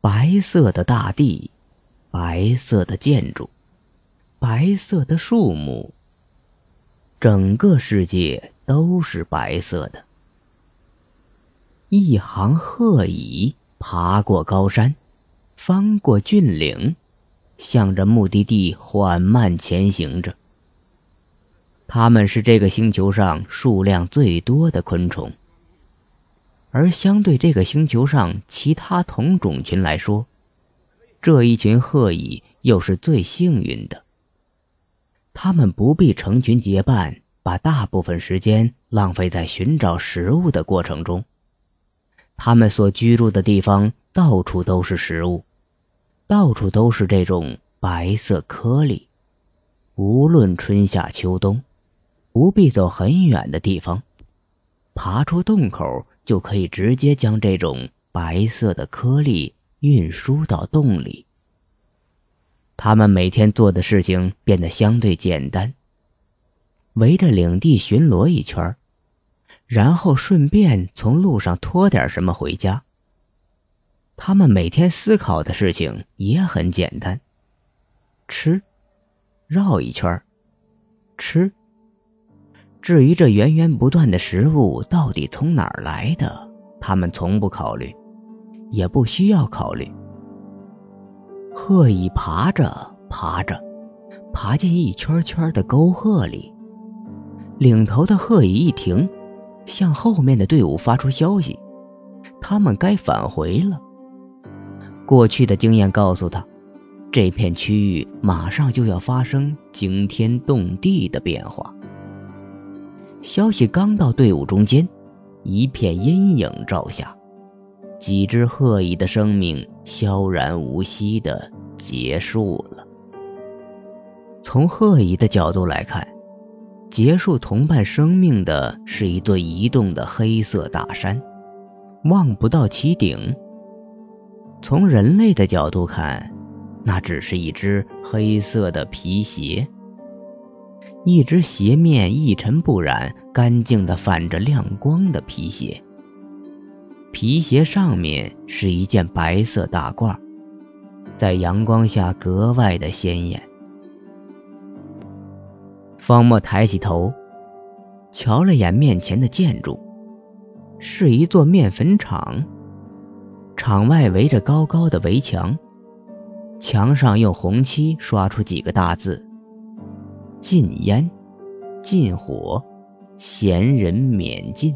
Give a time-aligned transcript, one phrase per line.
[0.00, 1.50] 白色的大地，
[2.12, 3.50] 白色的建筑，
[4.40, 5.90] 白色的树木，
[7.20, 10.04] 整个世界都是白色的。
[11.90, 14.94] 一行鹤蚁爬过高山，
[15.56, 16.94] 翻过峻岭，
[17.58, 20.32] 向着目的地缓慢前行着。
[21.88, 25.32] 它们是这个星球上数量最多的昆虫，
[26.70, 30.26] 而相对这个星球上其他同种群来说，
[31.22, 34.02] 这一群鹤蚁又是最幸运的。
[35.32, 41.24] 它们不必成群结伴，把大部分时间浪费在寻找食物的过程中。
[42.36, 45.44] 它们所居住的地方到处都是食物，
[46.26, 49.06] 到处都是这种白色颗粒，
[49.96, 51.60] 无论春夏秋冬。
[52.30, 54.00] 不必走很远的地方，
[54.94, 61.24] 爬出洞口就可以直接将这种白色的颗粒运输到洞里。
[62.76, 65.72] 他们每天做的事情变得相对简单：
[66.96, 68.76] 围着领地巡逻一圈，
[69.68, 72.82] 然后顺便从路上拖点什么回家。
[74.18, 77.18] 他们每天思考的事情也很简单：
[78.28, 78.60] 吃，
[79.46, 80.20] 绕一圈，
[81.16, 81.50] 吃。
[82.88, 86.48] 至于这源源不断的食物到底从哪儿来的，
[86.80, 87.94] 他们从不考虑，
[88.70, 89.92] 也不需要考虑。
[91.54, 92.74] 鹤蚁爬着
[93.10, 93.62] 爬着，
[94.32, 96.50] 爬进一圈圈的沟壑里。
[97.58, 99.06] 领头的鹤蚁一停，
[99.66, 101.58] 向后面的队伍发出消息：
[102.40, 103.78] 他们该返回了。
[105.04, 106.42] 过去的经验告诉他，
[107.12, 111.74] 这片区域马上就要发生惊天动地的变化。
[113.20, 114.88] 消息刚到队伍中间，
[115.42, 117.14] 一片阴影照下，
[117.98, 122.86] 几只鹤蚁的生命悄然无息地结束了。
[124.42, 126.06] 从鹤蚁的角度来看，
[126.90, 131.20] 结束同伴生命的是一座移动的黑色大山，
[132.04, 133.34] 望不到其顶；
[134.62, 136.32] 从人类的角度看，
[136.84, 139.66] 那只是一只黑色的皮鞋。
[141.10, 145.82] 一只鞋面一尘不染、干净的泛着亮光的皮鞋，
[147.12, 150.14] 皮鞋上面是一件白色大褂，
[151.16, 153.42] 在阳光下格外的鲜艳。
[155.96, 157.10] 方墨抬起头，
[158.12, 159.80] 瞧了眼面前的建筑，
[160.78, 162.44] 是一座面粉厂。
[163.56, 165.58] 厂外围着高高的围墙，
[166.60, 169.24] 墙上用红漆刷出几个大字。
[170.40, 171.08] 禁烟，
[171.82, 172.62] 禁火，
[173.16, 174.74] 闲人免进。